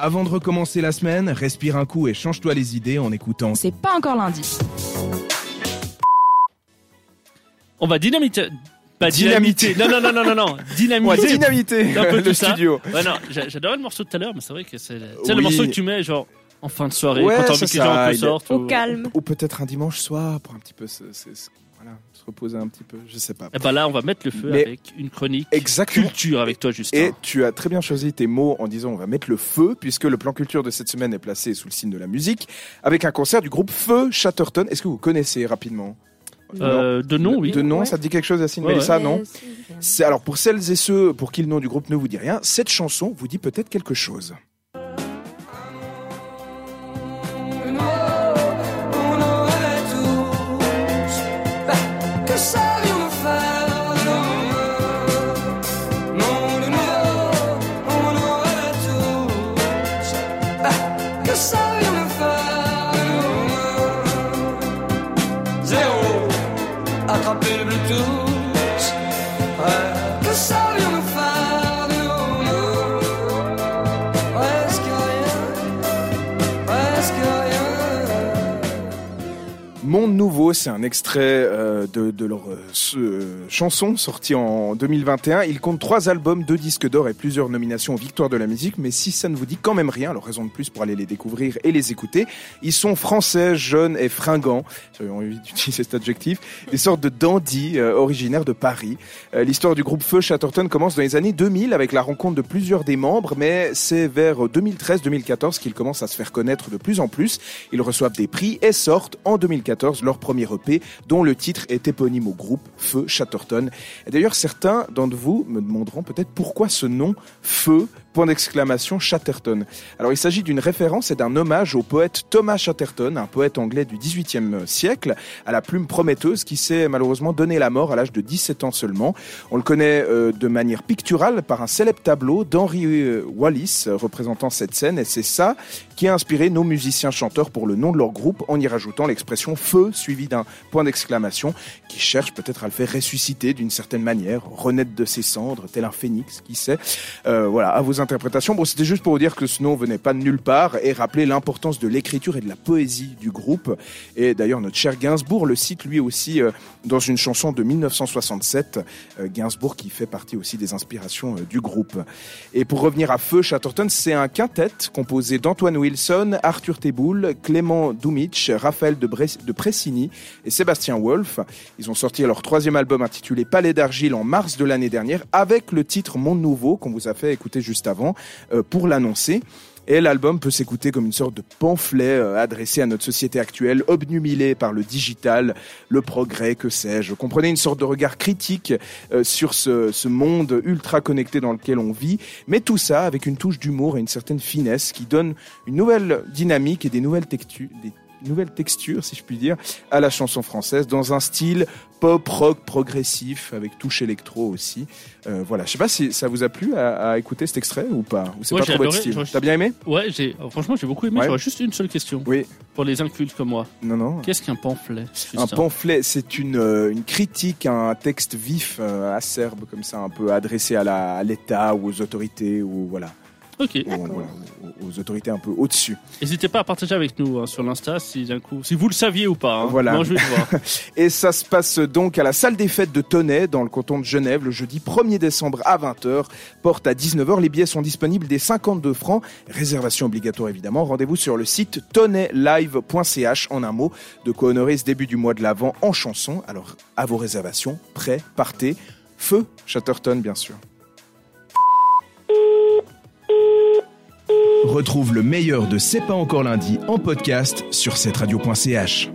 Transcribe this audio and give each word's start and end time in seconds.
Avant 0.00 0.22
de 0.22 0.28
recommencer 0.28 0.80
la 0.80 0.92
semaine, 0.92 1.28
respire 1.28 1.76
un 1.76 1.84
coup 1.84 2.06
et 2.06 2.14
change-toi 2.14 2.54
les 2.54 2.76
idées 2.76 2.98
en 3.00 3.10
écoutant. 3.10 3.56
C'est 3.56 3.74
pas 3.74 3.94
encore 3.96 4.14
lundi. 4.16 4.42
On 7.80 7.86
va 7.88 7.98
dynamiter. 7.98 8.48
Pas 9.00 9.10
Dynamiter. 9.10 9.74
dynamiter. 9.74 9.96
Non, 10.00 10.00
non, 10.00 10.12
non, 10.12 10.24
non, 10.24 10.34
non, 10.34 10.46
non. 10.46 10.52
On 10.52 10.56
va 10.56 10.74
Dynamiter. 10.76 11.26
dynamiter 11.38 11.98
Un 11.98 12.04
peu 12.04 12.16
le 12.18 12.22
tout 12.22 12.34
ça. 12.34 12.46
studio. 12.48 12.80
Ouais, 12.92 13.02
non, 13.02 13.14
j'a- 13.30 13.48
j'adorais 13.48 13.76
le 13.76 13.82
morceau 13.82 14.02
de 14.04 14.08
tout 14.08 14.16
à 14.16 14.18
l'heure, 14.20 14.32
mais 14.34 14.40
c'est 14.40 14.52
vrai 14.52 14.64
que 14.64 14.76
c'est 14.78 14.98
c'est 15.24 15.32
le 15.32 15.36
Oui. 15.38 15.42
morceau 15.42 15.64
que 15.64 15.70
tu 15.72 15.82
mets, 15.82 16.02
genre, 16.02 16.26
en 16.62 16.68
fin 16.68 16.88
de 16.88 16.92
soirée, 16.92 17.22
Ouais, 17.24 17.36
quand 17.36 17.44
t'as 17.44 17.52
envie 17.52 17.60
que 17.60 17.72
les 17.72 17.78
gens 17.84 17.92
un 17.92 18.06
peu 18.08 18.12
aide. 18.14 18.18
sortent. 18.20 18.50
Au 18.50 18.58
ou- 18.64 18.66
calme. 18.66 19.08
Ou 19.14 19.20
peut-être 19.20 19.62
un 19.62 19.66
dimanche 19.66 19.98
soir 20.00 20.40
pour 20.40 20.54
un 20.54 20.58
petit 20.58 20.74
peu 20.74 20.86
se, 20.86 21.04
se- 21.12 21.32
se- 21.34 21.48
voilà, 21.80 21.96
se 22.12 22.24
reposer 22.24 22.56
un 22.58 22.66
petit 22.66 22.82
peu. 22.82 22.96
Je 23.06 23.18
sais 23.18 23.34
pas. 23.34 23.48
Et 23.54 23.58
ben 23.60 23.70
là, 23.70 23.86
on 23.86 23.92
va 23.92 24.02
mettre 24.02 24.22
le 24.24 24.32
feu 24.32 24.50
Mais- 24.50 24.66
avec 24.66 24.80
une 24.98 25.10
chronique 25.10 25.46
Exactement. 25.52 26.06
culture 26.08 26.40
avec 26.40 26.58
toi, 26.58 26.72
Justin. 26.72 26.98
Et 26.98 27.12
tu 27.22 27.44
as 27.44 27.52
très 27.52 27.68
bien 27.68 27.80
choisi 27.80 28.12
tes 28.12 28.26
mots 28.26 28.56
en 28.58 28.66
disant 28.66 28.90
on 28.90 28.96
va 28.96 29.06
mettre 29.06 29.30
le 29.30 29.36
feu, 29.36 29.76
puisque 29.78 30.04
le 30.04 30.16
plan 30.16 30.32
culture 30.32 30.64
de 30.64 30.70
cette 30.70 30.88
semaine 30.88 31.14
est 31.14 31.20
placé 31.20 31.54
sous 31.54 31.68
le 31.68 31.72
signe 31.72 31.90
de 31.90 31.98
la 31.98 32.08
musique, 32.08 32.48
avec 32.82 33.04
un 33.04 33.12
concert 33.12 33.40
du 33.42 33.48
groupe 33.48 33.70
Feu 33.70 34.10
Chatterton. 34.10 34.66
Est-ce 34.68 34.82
que 34.82 34.88
vous 34.88 34.98
connaissez 34.98 35.46
rapidement? 35.46 35.96
Euh, 36.62 37.02
de 37.02 37.18
nom, 37.18 37.36
oui. 37.38 37.50
De 37.50 37.60
nom, 37.60 37.80
Ouais. 37.80 37.84
ça 37.86 37.98
te 37.98 38.02
dit 38.02 38.08
quelque 38.08 38.24
chose, 38.24 38.40
Yacine 38.40 38.64
Ouais, 38.64 38.72
Mélissa, 38.72 38.96
Euh, 38.96 39.00
non 39.00 39.22
C'est 39.80 40.02
alors 40.02 40.22
pour 40.22 40.38
celles 40.38 40.70
et 40.72 40.76
ceux 40.76 41.12
pour 41.12 41.30
qui 41.30 41.42
le 41.42 41.48
nom 41.48 41.60
du 41.60 41.68
groupe 41.68 41.90
ne 41.90 41.94
vous 41.94 42.08
dit 42.08 42.16
rien, 42.16 42.40
cette 42.42 42.70
chanson 42.70 43.14
vous 43.16 43.28
dit 43.28 43.36
peut-être 43.38 43.68
quelque 43.68 43.92
chose. 43.94 44.34
do. 67.88 68.17
Monde 79.88 80.14
Nouveau, 80.14 80.52
c'est 80.52 80.68
un 80.68 80.82
extrait 80.82 81.18
euh, 81.22 81.86
de, 81.86 82.26
leur 82.26 82.42
euh, 82.50 82.58
euh, 82.98 83.46
chanson 83.48 83.96
sortie 83.96 84.34
en 84.34 84.74
2021. 84.74 85.44
Ils 85.44 85.60
comptent 85.60 85.80
trois 85.80 86.10
albums, 86.10 86.44
deux 86.44 86.58
disques 86.58 86.86
d'or 86.86 87.08
et 87.08 87.14
plusieurs 87.14 87.48
nominations 87.48 87.94
aux 87.94 87.96
victoires 87.96 88.28
de 88.28 88.36
la 88.36 88.46
musique. 88.46 88.76
Mais 88.76 88.90
si 88.90 89.12
ça 89.12 89.30
ne 89.30 89.36
vous 89.36 89.46
dit 89.46 89.56
quand 89.56 89.72
même 89.72 89.88
rien, 89.88 90.10
alors 90.10 90.26
raison 90.26 90.44
de 90.44 90.50
plus 90.50 90.68
pour 90.68 90.82
aller 90.82 90.94
les 90.94 91.06
découvrir 91.06 91.56
et 91.64 91.72
les 91.72 91.90
écouter. 91.90 92.26
Ils 92.60 92.74
sont 92.74 92.96
français, 92.96 93.56
jeunes 93.56 93.96
et 93.96 94.10
fringants. 94.10 94.62
J'avais 94.98 95.08
envie 95.08 95.38
d'utiliser 95.40 95.84
cet 95.84 95.94
adjectif. 95.94 96.38
Des 96.70 96.76
sortes 96.76 97.00
de 97.00 97.08
dandies 97.08 97.80
originaires 97.80 98.44
de 98.44 98.52
Paris. 98.52 98.98
L'histoire 99.34 99.74
du 99.74 99.84
groupe 99.84 100.02
Feu 100.02 100.20
Chatterton 100.20 100.68
commence 100.68 100.96
dans 100.96 101.02
les 101.02 101.16
années 101.16 101.32
2000 101.32 101.72
avec 101.72 101.92
la 101.92 102.02
rencontre 102.02 102.34
de 102.34 102.42
plusieurs 102.42 102.84
des 102.84 102.96
membres, 102.96 103.32
mais 103.38 103.70
c'est 103.72 104.06
vers 104.06 104.36
2013-2014 104.36 105.58
qu'ils 105.58 105.72
commencent 105.72 106.02
à 106.02 106.08
se 106.08 106.16
faire 106.16 106.30
connaître 106.30 106.68
de 106.68 106.76
plus 106.76 107.00
en 107.00 107.08
plus. 107.08 107.38
Ils 107.72 107.80
reçoivent 107.80 108.12
des 108.12 108.26
prix 108.26 108.58
et 108.60 108.72
sortent 108.72 109.16
en 109.24 109.38
2014 109.38 109.77
leur 110.02 110.18
premier 110.18 110.46
EP, 110.52 110.82
dont 111.06 111.22
le 111.22 111.34
titre 111.34 111.66
est 111.68 111.88
éponyme 111.88 112.28
au 112.28 112.34
groupe 112.34 112.68
Feu 112.76 113.06
Chatterton. 113.06 113.70
D'ailleurs, 114.10 114.34
certains 114.34 114.86
d'entre 114.90 115.16
vous 115.16 115.44
me 115.48 115.60
demanderont 115.60 116.02
peut-être 116.02 116.30
pourquoi 116.30 116.68
ce 116.68 116.86
nom 116.86 117.14
Feu 117.42 117.88
point 118.18 118.26
d'exclamation 118.26 118.98
Chatterton. 118.98 119.64
Alors 120.00 120.12
il 120.12 120.16
s'agit 120.16 120.42
d'une 120.42 120.58
référence 120.58 121.12
et 121.12 121.14
d'un 121.14 121.36
hommage 121.36 121.76
au 121.76 121.84
poète 121.84 122.24
Thomas 122.30 122.56
Chatterton, 122.56 123.16
un 123.16 123.28
poète 123.28 123.58
anglais 123.58 123.84
du 123.84 123.96
XVIIIe 123.96 124.66
siècle, 124.66 125.14
à 125.46 125.52
la 125.52 125.62
plume 125.62 125.86
prometteuse 125.86 126.42
qui 126.42 126.56
s'est 126.56 126.88
malheureusement 126.88 127.32
donné 127.32 127.60
la 127.60 127.70
mort 127.70 127.92
à 127.92 127.94
l'âge 127.94 128.10
de 128.10 128.20
17 128.20 128.64
ans 128.64 128.72
seulement. 128.72 129.14
On 129.52 129.56
le 129.56 129.62
connaît 129.62 130.02
euh, 130.02 130.32
de 130.32 130.48
manière 130.48 130.82
picturale 130.82 131.44
par 131.44 131.62
un 131.62 131.68
célèbre 131.68 132.00
tableau 132.02 132.42
d'Henry 132.42 132.86
euh, 132.86 133.24
Wallis 133.36 133.84
représentant 133.86 134.50
cette 134.50 134.74
scène 134.74 134.98
et 134.98 135.04
c'est 135.04 135.22
ça 135.22 135.54
qui 135.94 136.08
a 136.08 136.14
inspiré 136.14 136.50
nos 136.50 136.64
musiciens 136.64 137.12
chanteurs 137.12 137.52
pour 137.52 137.68
le 137.68 137.76
nom 137.76 137.92
de 137.92 137.98
leur 137.98 138.10
groupe 138.10 138.42
en 138.48 138.58
y 138.58 138.66
rajoutant 138.66 139.06
l'expression 139.06 139.54
feu 139.54 139.90
suivi 139.92 140.26
d'un 140.26 140.44
point 140.72 140.82
d'exclamation 140.82 141.54
qui 141.88 142.00
cherche 142.00 142.34
peut-être 142.34 142.64
à 142.64 142.66
le 142.66 142.72
faire 142.72 142.92
ressusciter 142.92 143.54
d'une 143.54 143.70
certaine 143.70 144.02
manière, 144.02 144.44
renaître 144.44 144.94
de 144.96 145.04
ses 145.04 145.22
cendres, 145.22 145.66
tel 145.72 145.84
un 145.84 145.92
phénix, 145.92 146.40
qui 146.40 146.56
sait. 146.56 146.78
Euh, 147.26 147.46
voilà, 147.46 147.70
à 147.70 147.80
interprétations. 148.08 148.54
Bon, 148.54 148.64
c'était 148.64 148.86
juste 148.86 149.02
pour 149.02 149.12
vous 149.12 149.18
dire 149.18 149.36
que 149.36 149.46
ce 149.46 149.62
nom 149.62 149.76
venait 149.76 149.98
pas 149.98 150.14
de 150.14 150.18
nulle 150.18 150.38
part 150.38 150.78
et 150.82 150.94
rappeler 150.94 151.26
l'importance 151.26 151.78
de 151.78 151.88
l'écriture 151.88 152.38
et 152.38 152.40
de 152.40 152.48
la 152.48 152.56
poésie 152.56 153.14
du 153.20 153.30
groupe. 153.30 153.76
Et 154.16 154.32
d'ailleurs, 154.32 154.62
notre 154.62 154.76
cher 154.76 154.96
Gainsbourg 154.96 155.44
le 155.44 155.54
cite 155.54 155.84
lui 155.84 156.00
aussi 156.00 156.40
euh, 156.40 156.50
dans 156.86 157.00
une 157.00 157.18
chanson 157.18 157.52
de 157.52 157.62
1967. 157.62 158.80
Euh, 159.20 159.28
Gainsbourg 159.28 159.76
qui 159.76 159.90
fait 159.90 160.06
partie 160.06 160.38
aussi 160.38 160.56
des 160.56 160.72
inspirations 160.72 161.36
euh, 161.36 161.40
du 161.42 161.60
groupe. 161.60 162.02
Et 162.54 162.64
pour 162.64 162.80
revenir 162.80 163.10
à 163.10 163.18
Feu 163.18 163.42
Chatterton, 163.42 163.90
c'est 163.90 164.14
un 164.14 164.28
quintet 164.28 164.72
composé 164.94 165.38
d'Antoine 165.38 165.76
Wilson, 165.76 166.38
Arthur 166.42 166.78
Teboul, 166.78 167.34
Clément 167.42 167.92
Dumitch, 167.92 168.48
Raphaël 168.48 168.98
de 168.98 169.52
Pressini 169.52 170.08
et 170.46 170.50
Sébastien 170.50 170.98
Wolf. 170.98 171.40
Ils 171.78 171.90
ont 171.90 171.94
sorti 171.94 172.22
leur 172.22 172.40
troisième 172.40 172.76
album 172.76 173.02
intitulé 173.02 173.44
Palais 173.44 173.74
d'argile 173.74 174.14
en 174.14 174.24
mars 174.24 174.56
de 174.56 174.64
l'année 174.64 174.88
dernière 174.88 175.24
avec 175.32 175.72
le 175.72 175.84
titre 175.84 176.16
Monde 176.16 176.40
Nouveau 176.40 176.78
qu'on 176.78 176.90
vous 176.90 177.06
a 177.06 177.12
fait 177.12 177.34
écouter 177.34 177.60
juste 177.60 177.86
avant 177.88 178.14
euh, 178.52 178.62
pour 178.62 178.88
l'annoncer. 178.88 179.40
Et 179.90 180.02
l'album 180.02 180.38
peut 180.38 180.50
s'écouter 180.50 180.90
comme 180.90 181.06
une 181.06 181.12
sorte 181.12 181.32
de 181.32 181.42
pamphlet 181.58 182.18
euh, 182.18 182.36
adressé 182.36 182.82
à 182.82 182.86
notre 182.86 183.02
société 183.02 183.40
actuelle, 183.40 183.82
obnubilée 183.86 184.54
par 184.54 184.74
le 184.74 184.82
digital, 184.84 185.54
le 185.88 186.02
progrès, 186.02 186.56
que 186.56 186.68
sais-je. 186.68 187.14
Comprenez 187.14 187.48
une 187.48 187.56
sorte 187.56 187.80
de 187.80 187.86
regard 187.86 188.18
critique 188.18 188.74
euh, 189.12 189.24
sur 189.24 189.54
ce, 189.54 189.90
ce 189.90 190.08
monde 190.08 190.60
ultra 190.64 191.00
connecté 191.00 191.40
dans 191.40 191.52
lequel 191.52 191.78
on 191.78 191.92
vit, 191.92 192.18
mais 192.48 192.60
tout 192.60 192.76
ça 192.76 193.06
avec 193.06 193.24
une 193.24 193.38
touche 193.38 193.58
d'humour 193.58 193.96
et 193.96 194.00
une 194.00 194.08
certaine 194.08 194.40
finesse 194.40 194.92
qui 194.92 195.06
donne 195.06 195.34
une 195.66 195.76
nouvelle 195.76 196.22
dynamique 196.34 196.84
et 196.84 196.90
des 196.90 197.00
nouvelles 197.00 197.26
textures, 197.26 197.70
des 198.22 198.28
nouvelles 198.28 198.50
textures, 198.52 199.04
si 199.04 199.16
je 199.16 199.22
puis 199.22 199.36
dire, 199.36 199.56
à 199.90 200.00
la 200.00 200.10
chanson 200.10 200.42
française, 200.42 200.86
dans 200.86 201.12
un 201.12 201.20
style 201.20 201.66
pop 202.00 202.28
rock 202.28 202.58
progressif 202.64 203.52
avec 203.52 203.76
touche 203.78 204.02
électro 204.02 204.48
aussi. 204.48 204.86
Euh, 205.26 205.42
voilà, 205.46 205.64
je 205.64 205.72
sais 205.72 205.78
pas 205.78 205.88
si 205.88 206.12
ça 206.12 206.28
vous 206.28 206.44
a 206.44 206.48
plu 206.48 206.74
à, 206.76 207.10
à 207.10 207.18
écouter 207.18 207.46
cet 207.46 207.56
extrait 207.56 207.86
ou 207.90 208.02
pas, 208.02 208.34
ou 208.38 208.44
c'est 208.44 208.54
Ouais, 208.54 208.60
pas 208.60 208.66
trop 208.66 208.84
votre 208.84 208.94
style. 208.96 209.16
T'as 209.32 209.40
bien 209.40 209.54
aimé? 209.54 209.72
Ouais, 209.84 210.04
j'ai, 210.10 210.36
oh, 210.42 210.48
franchement, 210.48 210.76
j'ai 210.76 210.86
beaucoup 210.86 211.06
aimé. 211.06 211.18
Ouais. 211.18 211.26
J'aurais 211.26 211.38
juste 211.38 211.58
une 211.60 211.72
seule 211.72 211.88
question. 211.88 212.22
Oui. 212.26 212.46
Pour 212.74 212.84
les 212.84 213.00
incultes 213.02 213.34
comme 213.36 213.48
moi. 213.48 213.66
Non, 213.82 213.96
non. 213.96 214.18
Qu'est-ce 214.20 214.42
qu'un 214.42 214.54
pamphlet 214.54 215.06
Un 215.36 215.46
pamphlet, 215.48 216.02
c'est 216.04 216.38
une, 216.38 216.56
euh, 216.56 216.92
une 216.92 217.02
critique, 217.02 217.66
un 217.66 217.94
texte 217.96 218.36
vif, 218.36 218.76
euh, 218.78 219.16
acerbe 219.16 219.64
comme 219.68 219.82
ça, 219.82 219.98
un 219.98 220.08
peu 220.08 220.32
adressé 220.32 220.76
à 220.76 220.84
la- 220.84 221.16
à 221.16 221.24
l'État 221.24 221.74
ou 221.74 221.88
aux 221.88 222.00
autorités 222.00 222.62
ou 222.62 222.86
voilà, 222.88 223.12
Ok. 223.58 223.70
ou- 223.86 223.90
voilà, 223.90 224.28
aux, 224.82 224.86
aux 224.88 224.98
autorités 225.00 225.30
un 225.30 225.38
peu 225.38 225.50
au-dessus. 225.56 225.96
N'hésitez 226.22 226.48
pas 226.48 226.60
à 226.60 226.64
partager 226.64 226.94
avec 226.94 227.18
nous 227.18 227.38
hein, 227.38 227.46
sur 227.46 227.62
l'Insta 227.62 227.98
si 227.98 228.24
d'un 228.24 228.38
coup, 228.40 228.62
si 228.62 228.74
vous 228.74 228.88
le 228.88 228.94
saviez 228.94 229.26
ou 229.26 229.34
pas. 229.34 229.62
hein. 229.62 229.66
Voilà. 229.66 229.92
Moi, 229.94 230.04
je 230.04 230.14
vais 230.14 230.20
le 230.20 230.26
voir. 230.36 230.48
Et 230.96 231.08
ça 231.10 231.32
se 231.32 231.44
passe 231.44 231.78
donc 231.78 232.18
à 232.18 232.22
la 232.22 232.32
salle 232.32 232.56
des 232.56 232.68
fêtes 232.68 232.92
de 232.92 233.00
Tonnet, 233.00 233.46
dans 233.48 233.62
le 233.62 233.68
canton 233.68 233.98
de 233.98 234.04
Genève, 234.04 234.44
le 234.44 234.50
jeudi 234.50 234.78
1er 234.84 235.18
décembre 235.18 235.60
à 235.64 235.76
20h. 235.78 236.24
Porte 236.62 236.86
à 236.86 236.94
19h. 236.94 237.40
Les 237.40 237.48
billets 237.48 237.66
sont 237.66 237.82
disponibles 237.82 238.26
dès 238.26 238.38
52 238.38 238.92
francs. 238.92 239.22
Réservation 239.48 240.06
obligatoire 240.06 240.48
évidemment. 240.50 240.84
Rendez-vous 240.84 241.16
sur 241.16 241.36
le 241.36 241.44
site 241.44 241.80
tonnetlive.ch 241.92 243.48
en 243.50 243.62
un 243.62 243.72
mot. 243.72 243.92
De 244.24 244.32
quoi 244.32 244.50
honorer 244.50 244.76
ce 244.76 244.84
début 244.84 245.06
du 245.06 245.16
mois 245.16 245.34
de 245.34 245.42
l'Avent 245.42 245.74
en 245.82 245.92
chanson. 245.92 246.42
Alors, 246.46 246.76
à 246.96 247.06
vos 247.06 247.16
réservations. 247.16 247.78
Prêt, 247.94 248.20
partez. 248.36 248.76
Feu, 249.16 249.44
Chatterton, 249.66 250.20
bien 250.20 250.34
sûr. 250.34 250.54
Retrouve 254.68 255.14
le 255.14 255.22
meilleur 255.22 255.66
de 255.66 255.78
C'est 255.78 256.02
pas 256.02 256.12
encore 256.12 256.42
lundi 256.42 256.78
en 256.88 256.98
podcast 256.98 257.64
sur 257.70 257.96
cette 257.96 258.18
radio.ch. 258.18 259.10